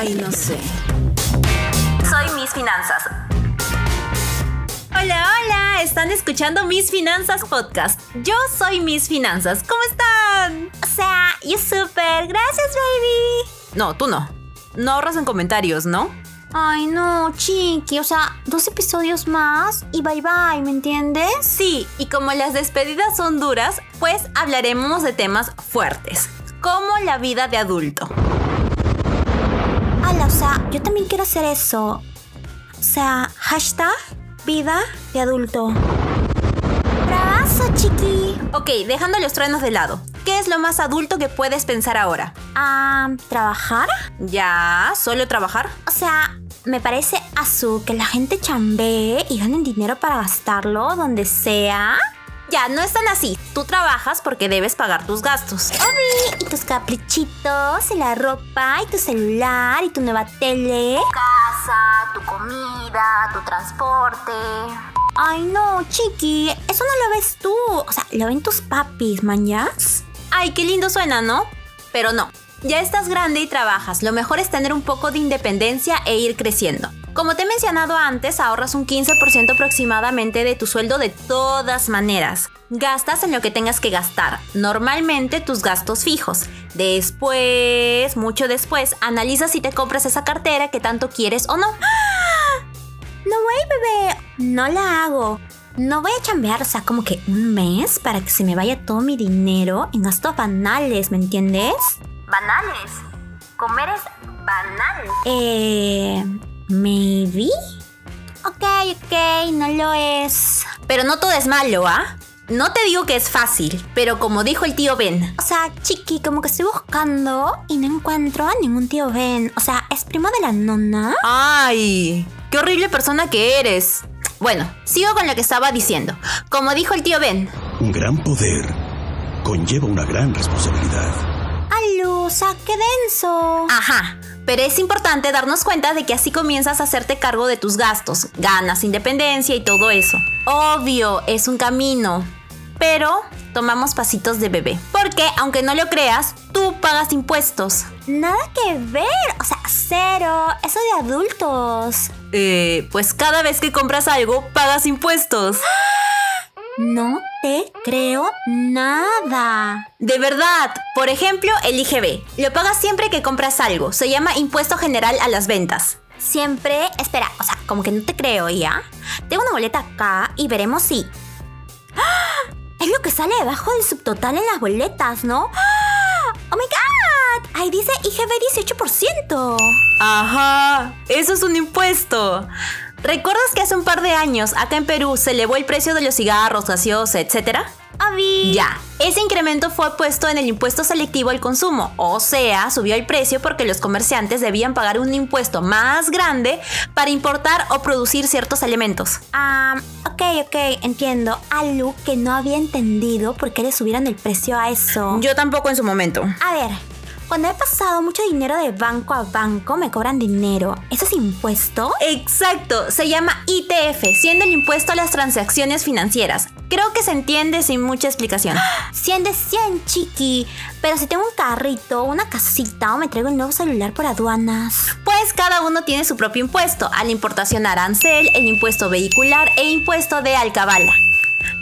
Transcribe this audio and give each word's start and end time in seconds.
Ay, 0.00 0.14
no 0.14 0.32
sé. 0.32 0.58
Soy 2.08 2.34
Miss 2.34 2.54
Finanzas. 2.54 3.02
Hola, 4.98 5.26
hola, 5.44 5.82
están 5.82 6.10
escuchando 6.10 6.64
Mis 6.64 6.90
Finanzas 6.90 7.42
Podcast. 7.44 8.00
Yo 8.22 8.32
soy 8.56 8.80
Mis 8.80 9.08
Finanzas, 9.08 9.62
¿cómo 9.68 9.82
están? 9.90 10.70
O 10.82 10.86
sea, 10.86 11.36
yo 11.42 11.58
súper, 11.58 12.28
gracias 12.28 12.68
baby. 12.68 13.50
No, 13.74 13.94
tú 13.94 14.06
no. 14.06 14.26
No 14.74 14.92
ahorras 14.92 15.16
en 15.16 15.26
comentarios, 15.26 15.84
¿no? 15.84 16.08
Ay, 16.54 16.86
no, 16.86 17.34
chiqui, 17.36 17.98
o 17.98 18.04
sea, 18.04 18.40
dos 18.46 18.68
episodios 18.68 19.28
más 19.28 19.84
y 19.92 20.00
bye 20.00 20.22
bye, 20.22 20.62
¿me 20.62 20.70
entiendes? 20.70 21.30
Sí, 21.42 21.86
y 21.98 22.06
como 22.06 22.32
las 22.32 22.54
despedidas 22.54 23.18
son 23.18 23.38
duras, 23.38 23.82
pues 23.98 24.22
hablaremos 24.34 25.02
de 25.02 25.12
temas 25.12 25.52
fuertes, 25.68 26.30
como 26.62 26.96
la 27.04 27.18
vida 27.18 27.48
de 27.48 27.58
adulto. 27.58 28.08
O 30.30 30.32
sea, 30.32 30.64
yo 30.70 30.80
también 30.80 31.06
quiero 31.06 31.24
hacer 31.24 31.44
eso. 31.44 32.00
O 32.78 32.82
sea, 32.82 33.32
hashtag 33.36 33.90
vida 34.46 34.78
de 35.12 35.20
adulto. 35.20 35.74
Bravazo, 37.06 37.64
chiqui. 37.74 38.38
Ok, 38.52 38.70
dejando 38.86 39.18
los 39.18 39.32
truenos 39.32 39.60
de 39.60 39.72
lado. 39.72 40.00
¿Qué 40.24 40.38
es 40.38 40.46
lo 40.46 40.60
más 40.60 40.78
adulto 40.78 41.18
que 41.18 41.28
puedes 41.28 41.64
pensar 41.64 41.96
ahora? 41.96 42.32
Ah, 42.54 43.08
¿trabajar? 43.28 43.88
¿Ya? 44.20 44.92
¿Solo 44.94 45.26
trabajar? 45.26 45.68
O 45.88 45.90
sea, 45.90 46.38
me 46.64 46.80
parece 46.80 47.20
azul 47.34 47.84
que 47.84 47.94
la 47.94 48.06
gente 48.06 48.38
chambee 48.38 49.26
y 49.28 49.40
ganen 49.40 49.64
dinero 49.64 49.96
para 49.96 50.18
gastarlo 50.18 50.94
donde 50.94 51.24
sea. 51.24 51.98
Ya, 52.50 52.68
no 52.68 52.82
es 52.82 52.92
tan 52.92 53.06
así. 53.06 53.38
Tú 53.54 53.64
trabajas 53.64 54.20
porque 54.20 54.48
debes 54.48 54.74
pagar 54.74 55.06
tus 55.06 55.22
gastos. 55.22 55.70
Obi, 55.70 56.36
y 56.40 56.44
tus 56.46 56.64
caprichitos, 56.64 57.90
y 57.92 57.94
la 57.94 58.16
ropa, 58.16 58.78
y 58.82 58.86
tu 58.86 58.98
celular, 58.98 59.84
y 59.84 59.90
tu 59.90 60.00
nueva 60.00 60.26
tele. 60.26 60.98
Casa, 61.12 62.10
tu 62.12 62.20
comida, 62.22 63.30
tu 63.32 63.40
transporte. 63.44 64.32
Ay, 65.14 65.42
no, 65.42 65.84
chiqui, 65.88 66.50
eso 66.68 66.84
no 66.84 67.08
lo 67.08 67.16
ves 67.16 67.36
tú. 67.40 67.54
O 67.68 67.92
sea, 67.92 68.04
lo 68.12 68.26
ven 68.26 68.42
tus 68.42 68.60
papis, 68.62 69.22
mañas. 69.22 70.02
Ay, 70.32 70.50
qué 70.50 70.64
lindo 70.64 70.90
suena, 70.90 71.22
¿no? 71.22 71.44
Pero 71.92 72.12
no. 72.12 72.30
Ya 72.62 72.80
estás 72.80 73.08
grande 73.08 73.40
y 73.40 73.46
trabajas. 73.46 74.02
Lo 74.02 74.12
mejor 74.12 74.40
es 74.40 74.50
tener 74.50 74.72
un 74.72 74.82
poco 74.82 75.12
de 75.12 75.18
independencia 75.18 75.96
e 76.04 76.16
ir 76.16 76.36
creciendo. 76.36 76.90
Como 77.12 77.34
te 77.34 77.42
he 77.42 77.46
mencionado 77.46 77.96
antes, 77.96 78.38
ahorras 78.38 78.76
un 78.76 78.86
15% 78.86 79.52
aproximadamente 79.52 80.44
de 80.44 80.54
tu 80.54 80.66
sueldo 80.66 80.96
de 80.96 81.08
todas 81.08 81.88
maneras. 81.88 82.50
Gastas 82.70 83.24
en 83.24 83.32
lo 83.32 83.40
que 83.40 83.50
tengas 83.50 83.80
que 83.80 83.90
gastar, 83.90 84.38
normalmente 84.54 85.40
tus 85.40 85.60
gastos 85.60 86.04
fijos. 86.04 86.44
Después, 86.74 88.16
mucho 88.16 88.46
después, 88.46 88.94
analizas 89.00 89.50
si 89.50 89.60
te 89.60 89.72
compras 89.72 90.06
esa 90.06 90.22
cartera 90.22 90.68
que 90.68 90.78
tanto 90.78 91.10
quieres 91.10 91.48
o 91.48 91.56
no. 91.56 91.66
No, 93.26 93.36
güey, 93.42 93.58
bebé, 93.68 94.16
no 94.38 94.68
la 94.68 95.04
hago. 95.04 95.40
No 95.76 96.02
voy 96.02 96.12
a 96.18 96.22
chambear, 96.22 96.62
o 96.62 96.64
sea, 96.64 96.82
como 96.82 97.04
que 97.04 97.20
un 97.26 97.54
mes 97.54 97.98
para 97.98 98.20
que 98.20 98.30
se 98.30 98.44
me 98.44 98.54
vaya 98.54 98.84
todo 98.84 99.00
mi 99.00 99.16
dinero 99.16 99.88
en 99.92 100.02
gastos 100.02 100.36
banales, 100.36 101.10
¿me 101.10 101.16
entiendes? 101.16 101.74
Banales. 102.26 102.92
Comer 103.56 103.88
es 103.90 104.02
banal. 104.44 105.06
Eh... 105.26 106.24
Maybe. 106.70 107.48
Ok, 108.44 108.64
ok, 108.92 109.52
no 109.52 109.68
lo 109.68 109.92
es. 109.92 110.64
Pero 110.86 111.04
no 111.04 111.18
todo 111.18 111.32
es 111.32 111.46
malo, 111.46 111.86
¿ah? 111.86 112.16
No 112.48 112.72
te 112.72 112.84
digo 112.84 113.06
que 113.06 113.16
es 113.16 113.28
fácil, 113.28 113.84
pero 113.94 114.18
como 114.18 114.42
dijo 114.44 114.64
el 114.64 114.74
tío 114.74 114.96
Ben. 114.96 115.34
O 115.38 115.42
sea, 115.42 115.72
chiqui, 115.82 116.20
como 116.20 116.40
que 116.40 116.48
estoy 116.48 116.66
buscando 116.66 117.52
y 117.68 117.76
no 117.76 117.86
encuentro 117.86 118.46
a 118.46 118.52
ningún 118.60 118.88
tío 118.88 119.10
Ben. 119.10 119.52
O 119.56 119.60
sea, 119.60 119.84
¿es 119.90 120.04
primo 120.04 120.28
de 120.30 120.46
la 120.46 120.52
nona? 120.52 121.14
¡Ay! 121.22 122.26
¡Qué 122.50 122.58
horrible 122.58 122.88
persona 122.88 123.28
que 123.30 123.60
eres! 123.60 124.00
Bueno, 124.40 124.72
sigo 124.84 125.12
con 125.14 125.26
lo 125.26 125.34
que 125.34 125.42
estaba 125.42 125.70
diciendo. 125.70 126.16
Como 126.48 126.74
dijo 126.74 126.94
el 126.94 127.02
tío 127.02 127.20
Ben. 127.20 127.50
Un 127.80 127.92
gran 127.92 128.16
poder 128.24 128.74
conlleva 129.44 129.86
una 129.86 130.04
gran 130.04 130.34
responsabilidad. 130.34 131.14
Alusa, 131.70 132.54
qué 132.64 132.72
denso. 132.76 133.66
Ajá. 133.68 134.16
Pero 134.50 134.64
es 134.64 134.80
importante 134.80 135.30
darnos 135.30 135.62
cuenta 135.62 135.94
de 135.94 136.04
que 136.04 136.12
así 136.12 136.32
comienzas 136.32 136.80
a 136.80 136.82
hacerte 136.82 137.20
cargo 137.20 137.46
de 137.46 137.56
tus 137.56 137.76
gastos, 137.76 138.26
ganas 138.36 138.82
independencia 138.82 139.54
y 139.54 139.60
todo 139.60 139.92
eso. 139.92 140.18
Obvio, 140.44 141.22
es 141.28 141.46
un 141.46 141.56
camino. 141.56 142.26
Pero 142.76 143.22
tomamos 143.54 143.94
pasitos 143.94 144.40
de 144.40 144.48
bebé. 144.48 144.76
Porque, 144.90 145.22
aunque 145.38 145.62
no 145.62 145.76
lo 145.76 145.88
creas, 145.88 146.34
tú 146.50 146.74
pagas 146.80 147.12
impuestos. 147.12 147.84
Nada 148.08 148.40
que 148.52 148.74
ver, 148.76 149.06
o 149.38 149.44
sea, 149.44 149.58
cero. 149.68 150.46
Eso 150.64 150.80
de 150.80 151.12
adultos. 151.12 152.10
Eh, 152.32 152.88
pues 152.90 153.14
cada 153.14 153.44
vez 153.44 153.60
que 153.60 153.70
compras 153.70 154.08
algo, 154.08 154.48
pagas 154.52 154.84
impuestos. 154.84 155.58
No 156.82 157.20
te 157.42 157.70
creo 157.84 158.32
nada. 158.46 159.86
De 159.98 160.18
verdad. 160.18 160.74
Por 160.94 161.10
ejemplo, 161.10 161.52
el 161.64 161.78
IGB. 161.78 162.22
Lo 162.38 162.54
pagas 162.54 162.80
siempre 162.80 163.10
que 163.10 163.20
compras 163.20 163.60
algo. 163.60 163.92
Se 163.92 164.08
llama 164.08 164.34
Impuesto 164.38 164.78
General 164.78 165.14
a 165.20 165.28
las 165.28 165.46
Ventas. 165.46 165.98
Siempre, 166.16 166.88
espera, 166.98 167.30
o 167.38 167.44
sea, 167.44 167.58
como 167.66 167.82
que 167.82 167.92
no 167.92 168.02
te 168.02 168.16
creo 168.16 168.48
ya. 168.48 168.82
Tengo 169.28 169.42
una 169.42 169.52
boleta 169.52 169.80
acá 169.80 170.32
y 170.36 170.48
veremos 170.48 170.82
si... 170.82 171.04
¡Ah! 171.96 172.54
Es 172.80 172.88
lo 172.88 173.02
que 173.02 173.10
sale 173.10 173.34
debajo 173.38 173.70
del 173.74 173.84
subtotal 173.84 174.38
en 174.38 174.46
las 174.46 174.58
boletas, 174.58 175.22
¿no? 175.22 175.50
¡Ah! 175.54 176.32
¡Oh 176.50 176.56
my 176.56 176.64
god! 176.64 177.60
Ahí 177.60 177.68
dice 177.68 177.92
IGB 178.04 178.30
18%. 178.74 179.56
Ajá, 180.00 180.94
eso 181.08 181.34
es 181.34 181.42
un 181.42 181.56
impuesto. 181.56 182.48
¿Recuerdas 183.02 183.42
que 183.54 183.62
hace 183.62 183.74
un 183.74 183.84
par 183.84 184.02
de 184.02 184.12
años 184.12 184.52
acá 184.56 184.76
en 184.76 184.84
Perú 184.84 185.16
se 185.16 185.30
elevó 185.30 185.56
el 185.56 185.64
precio 185.64 185.94
de 185.94 186.02
los 186.02 186.14
cigarros, 186.14 186.66
gaseosa, 186.66 187.20
etcétera? 187.20 187.70
Avi. 187.98 188.52
Ya, 188.54 188.78
ese 188.98 189.20
incremento 189.20 189.70
fue 189.70 189.96
puesto 189.96 190.28
en 190.28 190.38
el 190.38 190.46
impuesto 190.46 190.84
selectivo 190.84 191.30
al 191.30 191.40
consumo, 191.40 191.92
o 191.96 192.20
sea, 192.20 192.70
subió 192.70 192.94
el 192.94 193.06
precio 193.06 193.40
porque 193.40 193.64
los 193.64 193.78
comerciantes 193.78 194.40
debían 194.40 194.74
pagar 194.74 194.98
un 194.98 195.12
impuesto 195.12 195.60
más 195.60 196.10
grande 196.10 196.60
para 196.94 197.10
importar 197.10 197.66
o 197.70 197.82
producir 197.82 198.26
ciertos 198.26 198.62
elementos. 198.62 199.20
Ah, 199.32 199.74
ok, 200.06 200.22
ok, 200.46 200.56
entiendo. 200.82 201.38
Algo 201.50 201.94
que 202.04 202.16
no 202.16 202.32
había 202.32 202.56
entendido 202.56 203.34
por 203.34 203.52
qué 203.52 203.62
le 203.62 203.72
subieron 203.72 204.06
el 204.06 204.14
precio 204.14 204.58
a 204.58 204.70
eso. 204.70 205.18
Yo 205.20 205.34
tampoco 205.34 205.68
en 205.68 205.76
su 205.76 205.84
momento. 205.84 206.22
A 206.22 206.54
ver, 206.54 206.70
cuando 207.30 207.48
he 207.48 207.54
pasado 207.54 208.02
mucho 208.02 208.24
dinero 208.28 208.60
de 208.60 208.72
banco 208.72 209.14
a 209.14 209.22
banco, 209.22 209.76
me 209.76 209.92
cobran 209.92 210.18
dinero. 210.18 210.74
¿Eso 210.90 211.04
es 211.04 211.12
impuesto? 211.12 211.92
Exacto, 212.00 212.90
se 212.90 213.08
llama 213.08 213.44
ITF, 213.46 214.02
siendo 214.20 214.44
el 214.44 214.50
impuesto 214.50 214.90
a 214.90 214.96
las 214.96 215.12
transacciones 215.12 215.84
financieras. 215.84 216.48
Creo 216.68 216.92
que 216.92 217.04
se 217.04 217.12
entiende 217.12 217.62
sin 217.62 217.82
mucha 217.82 218.08
explicación. 218.08 218.56
100 218.92 219.22
de 219.22 219.32
100, 219.32 219.84
chiqui. 219.84 220.48
Pero 220.82 220.98
si 220.98 221.06
tengo 221.06 221.22
un 221.22 221.36
carrito, 221.36 222.02
una 222.02 222.28
casita 222.28 222.96
o 222.96 222.98
me 222.98 223.06
traigo 223.06 223.28
el 223.28 223.36
nuevo 223.36 223.52
celular 223.52 223.92
por 223.92 224.06
aduanas. 224.06 224.96
Pues 225.04 225.32
cada 225.32 225.62
uno 225.62 225.84
tiene 225.84 226.04
su 226.04 226.16
propio 226.16 226.44
impuesto. 226.44 226.90
A 226.92 227.04
la 227.04 227.12
importación 227.12 227.64
arancel, 227.64 228.28
el 228.34 228.44
impuesto 228.44 228.90
vehicular 228.90 229.50
e 229.56 229.70
impuesto 229.70 230.20
de 230.20 230.34
alcabala. 230.34 230.92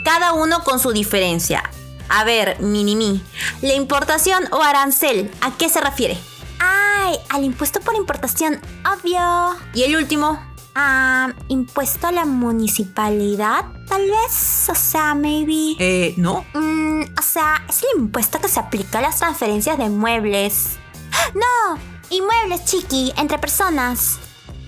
Cada 0.03 0.33
uno 0.33 0.63
con 0.63 0.79
su 0.79 0.93
diferencia. 0.93 1.61
A 2.09 2.23
ver, 2.23 2.59
Minimi, 2.59 3.21
¿la 3.61 3.73
importación 3.73 4.43
o 4.51 4.61
arancel 4.61 5.31
a 5.41 5.55
qué 5.57 5.69
se 5.69 5.79
refiere? 5.79 6.17
Ay, 6.59 7.15
al 7.29 7.43
impuesto 7.43 7.79
por 7.79 7.95
importación, 7.95 8.59
obvio. 8.83 9.55
¿Y 9.73 9.83
el 9.83 9.95
último? 9.95 10.43
Ah, 10.75 11.33
impuesto 11.47 12.07
a 12.07 12.11
la 12.11 12.25
municipalidad, 12.25 13.65
tal 13.87 14.01
vez. 14.01 14.69
O 14.69 14.75
sea, 14.75 15.13
maybe. 15.13 15.75
Eh, 15.79 16.13
no. 16.17 16.45
Mm, 16.53 17.01
o 17.17 17.21
sea, 17.21 17.63
es 17.67 17.83
el 17.83 18.01
impuesto 18.01 18.39
que 18.39 18.47
se 18.47 18.59
aplica 18.59 18.99
a 18.99 19.01
las 19.01 19.17
transferencias 19.19 19.77
de 19.77 19.89
muebles. 19.89 20.77
No, 21.33 21.79
inmuebles, 22.09 22.65
chiqui, 22.65 23.13
entre 23.17 23.37
personas. 23.39 24.19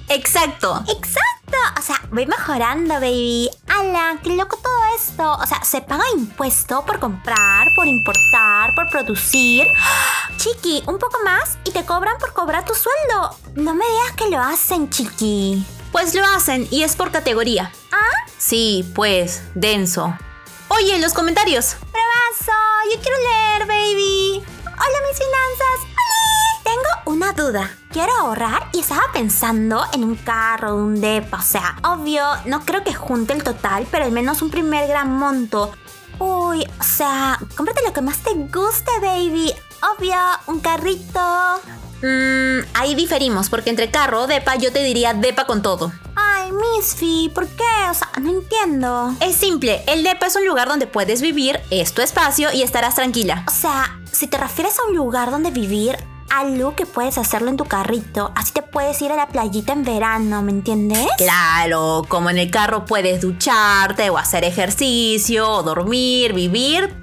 Exacto. 0.10 0.84
Exacto. 0.88 1.58
O 1.80 1.82
sea, 1.82 2.02
voy 2.12 2.26
mejorando, 2.26 2.96
baby. 2.96 3.50
¡Hala! 3.82 4.20
¡Qué 4.22 4.30
loco 4.36 4.58
todo 4.58 4.80
esto! 4.96 5.38
O 5.42 5.46
sea, 5.48 5.64
se 5.64 5.82
paga 5.82 6.04
impuesto 6.16 6.86
por 6.86 7.00
comprar, 7.00 7.68
por 7.76 7.88
importar, 7.88 8.76
por 8.76 8.88
producir. 8.92 9.66
Chiqui, 10.38 10.84
un 10.86 11.00
poco 11.00 11.18
más 11.26 11.58
y 11.64 11.72
te 11.72 11.84
cobran 11.84 12.20
por 12.20 12.32
cobrar 12.32 12.64
tu 12.64 12.76
sueldo. 12.76 13.36
No 13.56 13.74
me 13.74 13.84
digas 13.84 14.12
que 14.16 14.30
lo 14.30 14.40
hacen, 14.40 14.88
chiqui. 14.90 15.66
Pues 15.92 16.14
lo 16.14 16.24
hacen 16.24 16.68
y 16.70 16.84
es 16.84 16.96
por 16.96 17.12
categoría. 17.12 17.72
¿Ah? 17.92 18.28
Sí, 18.38 18.88
pues, 18.94 19.42
denso. 19.56 20.16
Oye, 20.68 21.00
los 21.00 21.14
comentarios. 21.14 21.76
Bravazo, 21.92 22.62
yo 22.94 23.02
quiero 23.02 23.18
leer, 23.18 23.68
baby. 23.68 24.44
Hola, 24.66 25.00
mis 25.10 25.18
finanzas. 25.18 25.91
Una 27.12 27.34
duda. 27.34 27.70
Quiero 27.92 28.14
ahorrar 28.22 28.70
y 28.72 28.80
estaba 28.80 29.02
pensando 29.12 29.84
en 29.92 30.06
un 30.06 30.16
carro, 30.16 30.78
un 30.78 31.02
depa. 31.02 31.40
O 31.40 31.42
sea, 31.42 31.76
obvio, 31.84 32.24
no 32.46 32.64
creo 32.64 32.86
que 32.86 32.94
junte 32.94 33.34
el 33.34 33.44
total, 33.44 33.86
pero 33.92 34.06
al 34.06 34.14
menos 34.14 34.42
un 34.42 34.50
primer 34.50 34.88
gran 34.88 35.12
monto. 35.20 35.74
Uy, 36.20 36.66
o 36.80 36.84
sea, 36.84 37.38
cómprate 37.58 37.82
lo 37.86 37.92
que 37.92 38.00
más 38.00 38.20
te 38.20 38.34
guste, 38.34 38.92
baby. 39.02 39.54
Obvio, 39.94 40.16
un 40.48 40.62
carrito. 40.62 41.20
Mmm, 42.02 42.62
ahí 42.76 42.96
diferimos, 42.96 43.50
porque 43.50 43.72
entre 43.72 43.92
carro 43.92 44.22
o 44.22 44.28
depa 44.28 44.56
yo 44.56 44.72
te 44.72 44.82
diría 44.82 45.14
depa 45.14 45.46
con 45.46 45.62
todo. 45.62 45.92
Ay, 46.16 46.54
Misfi, 46.54 47.30
¿por 47.36 47.46
qué? 47.46 47.90
O 47.90 47.94
sea, 47.94 48.10
no 48.22 48.30
entiendo. 48.30 49.14
Es 49.20 49.36
simple, 49.36 49.84
el 49.88 50.04
depa 50.04 50.28
es 50.28 50.38
un 50.38 50.46
lugar 50.46 50.70
donde 50.70 50.88
puedes 50.88 51.22
vivir, 51.22 51.60
es 51.72 51.94
tu 51.94 52.02
espacio 52.02 52.54
y 52.54 52.62
estarás 52.62 52.96
tranquila. 52.96 53.44
O 53.50 53.52
sea, 53.52 54.00
si 54.14 54.28
te 54.28 54.38
refieres 54.38 54.80
a 54.80 54.86
un 54.86 54.96
lugar 54.96 55.30
donde 55.30 55.52
vivir, 55.52 55.98
algo 56.32 56.76
que 56.76 56.86
puedes 56.86 57.18
hacerlo 57.18 57.50
en 57.50 57.58
tu 57.58 57.66
carrito. 57.66 58.32
Así 58.36 58.54
te 58.54 58.62
puedes 58.62 59.02
ir 59.02 59.12
a 59.12 59.16
la 59.16 59.28
playita 59.28 59.74
en 59.74 59.84
verano, 59.84 60.42
¿me 60.42 60.52
entiendes? 60.52 61.08
Claro, 61.18 62.04
como 62.08 62.30
en 62.30 62.38
el 62.38 62.50
carro 62.50 62.86
puedes 62.86 63.22
ducharte 63.22 64.10
o 64.10 64.18
hacer 64.18 64.44
ejercicio 64.46 65.50
o 65.50 65.64
dormir, 65.64 66.34
vivir, 66.34 66.96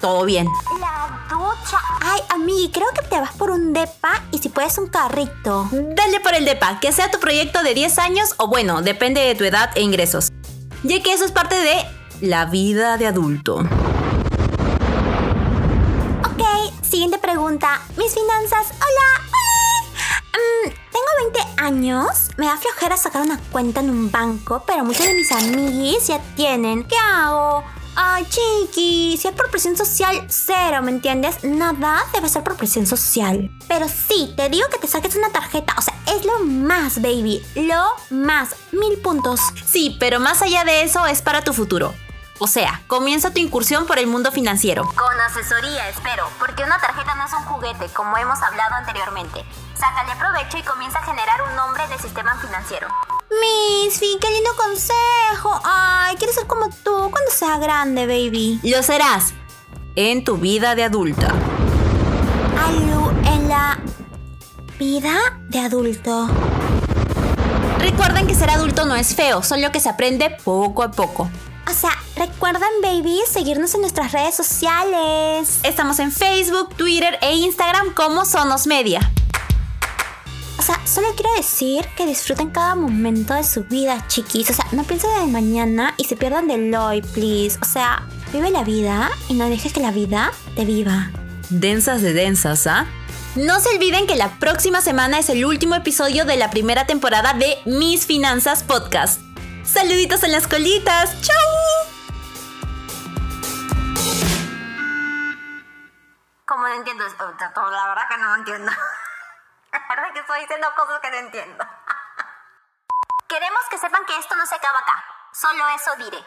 todo 0.00 0.24
bien. 0.24 0.48
La 0.80 1.28
ducha. 1.30 1.78
Ay, 2.00 2.20
amiga, 2.30 2.70
creo 2.72 2.88
que 2.94 3.02
te 3.02 3.20
vas 3.20 3.32
por 3.32 3.50
un 3.50 3.72
depa 3.72 4.22
y 4.32 4.38
si 4.38 4.48
puedes 4.48 4.76
un 4.78 4.88
carrito. 4.88 5.68
Dale 5.70 6.20
por 6.20 6.34
el 6.34 6.44
DEPA, 6.44 6.80
que 6.80 6.92
sea 6.92 7.10
tu 7.10 7.20
proyecto 7.20 7.62
de 7.62 7.74
10 7.74 7.98
años 7.98 8.34
o 8.38 8.48
bueno, 8.48 8.82
depende 8.82 9.20
de 9.20 9.34
tu 9.34 9.44
edad 9.44 9.70
e 9.76 9.82
ingresos. 9.82 10.30
Ya 10.82 11.02
que 11.02 11.12
eso 11.12 11.24
es 11.24 11.32
parte 11.32 11.56
de 11.56 11.84
la 12.20 12.44
vida 12.46 12.96
de 12.96 13.06
adulto. 13.06 13.56
Ok, 16.24 16.42
siguiente 16.82 17.18
Mis 17.58 18.14
finanzas. 18.14 18.68
Hola. 18.70 19.26
Mm, 20.32 20.70
tengo 20.92 21.32
20 21.32 21.60
años. 21.60 22.30
Me 22.36 22.46
da 22.46 22.56
flojera 22.56 22.96
sacar 22.96 23.22
una 23.22 23.40
cuenta 23.50 23.80
en 23.80 23.90
un 23.90 24.12
banco, 24.12 24.62
pero 24.64 24.84
muchos 24.84 25.04
de 25.04 25.14
mis 25.14 25.32
amiguis 25.32 26.06
ya 26.06 26.20
tienen. 26.36 26.84
¿Qué 26.84 26.94
hago? 26.96 27.64
Ay, 27.96 28.24
chiqui, 28.26 29.16
si 29.20 29.26
es 29.26 29.34
por 29.34 29.50
presión 29.50 29.76
social, 29.76 30.24
cero, 30.28 30.82
¿me 30.82 30.92
entiendes? 30.92 31.42
Nada 31.42 32.06
debe 32.12 32.28
ser 32.28 32.44
por 32.44 32.54
presión 32.54 32.86
social. 32.86 33.50
Pero 33.66 33.88
sí, 33.88 34.34
te 34.36 34.48
digo 34.48 34.68
que 34.68 34.78
te 34.78 34.86
saques 34.86 35.16
una 35.16 35.30
tarjeta, 35.30 35.74
o 35.76 35.82
sea, 35.82 35.94
es 36.06 36.24
lo 36.24 36.38
más, 36.44 37.02
baby, 37.02 37.44
lo 37.56 37.82
más, 38.10 38.54
mil 38.70 38.98
puntos. 38.98 39.40
Sí, 39.66 39.96
pero 39.98 40.20
más 40.20 40.42
allá 40.42 40.62
de 40.62 40.82
eso 40.82 41.04
es 41.06 41.22
para 41.22 41.42
tu 41.42 41.52
futuro. 41.52 41.92
O 42.40 42.46
sea, 42.46 42.82
comienza 42.86 43.32
tu 43.32 43.40
incursión 43.40 43.86
por 43.86 43.98
el 43.98 44.06
mundo 44.06 44.30
financiero. 44.30 44.84
Con 44.84 45.20
asesoría, 45.20 45.88
espero, 45.88 46.28
porque 46.38 46.62
una 46.62 46.78
tarjeta 46.78 47.14
no 47.16 47.26
es 47.26 47.32
un 47.32 47.44
juguete, 47.44 47.88
como 47.92 48.16
hemos 48.16 48.40
hablado 48.42 48.76
anteriormente. 48.76 49.44
Sácale 49.74 50.14
provecho 50.16 50.58
y 50.58 50.62
comienza 50.62 51.00
a 51.00 51.02
generar 51.02 51.42
un 51.48 51.56
nombre 51.56 51.82
en 51.84 51.92
el 51.92 51.98
sistema 51.98 52.36
financiero. 52.36 52.88
Misfi, 53.30 54.18
qué 54.20 54.30
lindo 54.30 54.50
consejo. 54.56 55.60
Ay, 55.64 56.16
quiero 56.16 56.32
ser 56.32 56.46
como 56.46 56.68
tú 56.84 57.10
cuando 57.10 57.30
sea 57.32 57.58
grande, 57.58 58.06
baby. 58.06 58.60
Lo 58.62 58.82
serás 58.84 59.34
en 59.96 60.22
tu 60.22 60.36
vida 60.36 60.76
de 60.76 60.84
adulta. 60.84 61.34
Alu, 62.56 63.10
en 63.24 63.48
la 63.48 63.78
vida 64.78 65.16
de 65.48 65.58
adulto. 65.58 66.28
Recuerden 67.80 68.28
que 68.28 68.34
ser 68.34 68.50
adulto 68.50 68.84
no 68.84 68.94
es 68.94 69.14
feo, 69.16 69.42
solo 69.42 69.72
que 69.72 69.80
se 69.80 69.88
aprende 69.88 70.30
poco 70.44 70.84
a 70.84 70.90
poco. 70.92 71.28
O 71.68 71.74
sea, 71.74 71.90
recuerden, 72.16 72.68
baby, 72.82 73.20
seguirnos 73.30 73.74
en 73.74 73.82
nuestras 73.82 74.12
redes 74.12 74.34
sociales. 74.34 75.60
Estamos 75.62 75.98
en 75.98 76.10
Facebook, 76.10 76.74
Twitter 76.76 77.18
e 77.20 77.34
Instagram 77.34 77.92
como 77.92 78.24
Sonos 78.24 78.66
Media. 78.66 79.12
O 80.58 80.62
sea, 80.62 80.80
solo 80.86 81.08
quiero 81.14 81.30
decir 81.36 81.84
que 81.94 82.06
disfruten 82.06 82.48
cada 82.48 82.74
momento 82.74 83.34
de 83.34 83.44
su 83.44 83.64
vida, 83.64 84.02
chiquis. 84.08 84.48
O 84.48 84.54
sea, 84.54 84.64
no 84.72 84.84
piensen 84.84 85.10
en 85.18 85.22
el 85.24 85.28
mañana 85.28 85.92
y 85.98 86.04
se 86.04 86.16
pierdan 86.16 86.48
del 86.48 86.74
hoy, 86.74 87.02
please. 87.02 87.58
O 87.60 87.66
sea, 87.66 88.02
vive 88.32 88.50
la 88.50 88.64
vida 88.64 89.10
y 89.28 89.34
no 89.34 89.50
dejes 89.50 89.74
que 89.74 89.80
la 89.80 89.90
vida 89.90 90.32
te 90.56 90.64
viva. 90.64 91.10
Densas 91.50 92.00
de 92.00 92.14
densas, 92.14 92.66
¿ah? 92.66 92.86
No 93.36 93.60
se 93.60 93.68
olviden 93.76 94.06
que 94.06 94.16
la 94.16 94.38
próxima 94.38 94.80
semana 94.80 95.18
es 95.18 95.28
el 95.28 95.44
último 95.44 95.74
episodio 95.74 96.24
de 96.24 96.38
la 96.38 96.48
primera 96.48 96.86
temporada 96.86 97.34
de 97.34 97.58
Mis 97.66 98.06
Finanzas 98.06 98.62
Podcast. 98.62 99.27
Saluditos 99.68 100.22
en 100.22 100.32
las 100.32 100.48
colitas. 100.48 101.20
¡Chao! 101.20 101.36
Como 106.46 106.66
no 106.66 106.74
entiendo, 106.74 107.04
la 107.04 107.88
verdad 107.88 108.08
que 108.08 108.16
no 108.16 108.34
entiendo. 108.36 108.72
La 109.72 109.80
verdad 109.90 110.12
que 110.14 110.20
estoy 110.20 110.40
diciendo 110.40 110.66
cosas 110.74 110.98
que 111.00 111.10
no 111.10 111.16
entiendo. 111.18 111.64
Queremos 113.28 113.60
que 113.70 113.76
sepan 113.76 114.06
que 114.06 114.16
esto 114.16 114.34
no 114.36 114.46
se 114.46 114.54
acaba 114.54 114.78
acá. 114.78 115.04
Solo 115.32 115.62
eso 115.76 115.90
diré. 115.96 116.24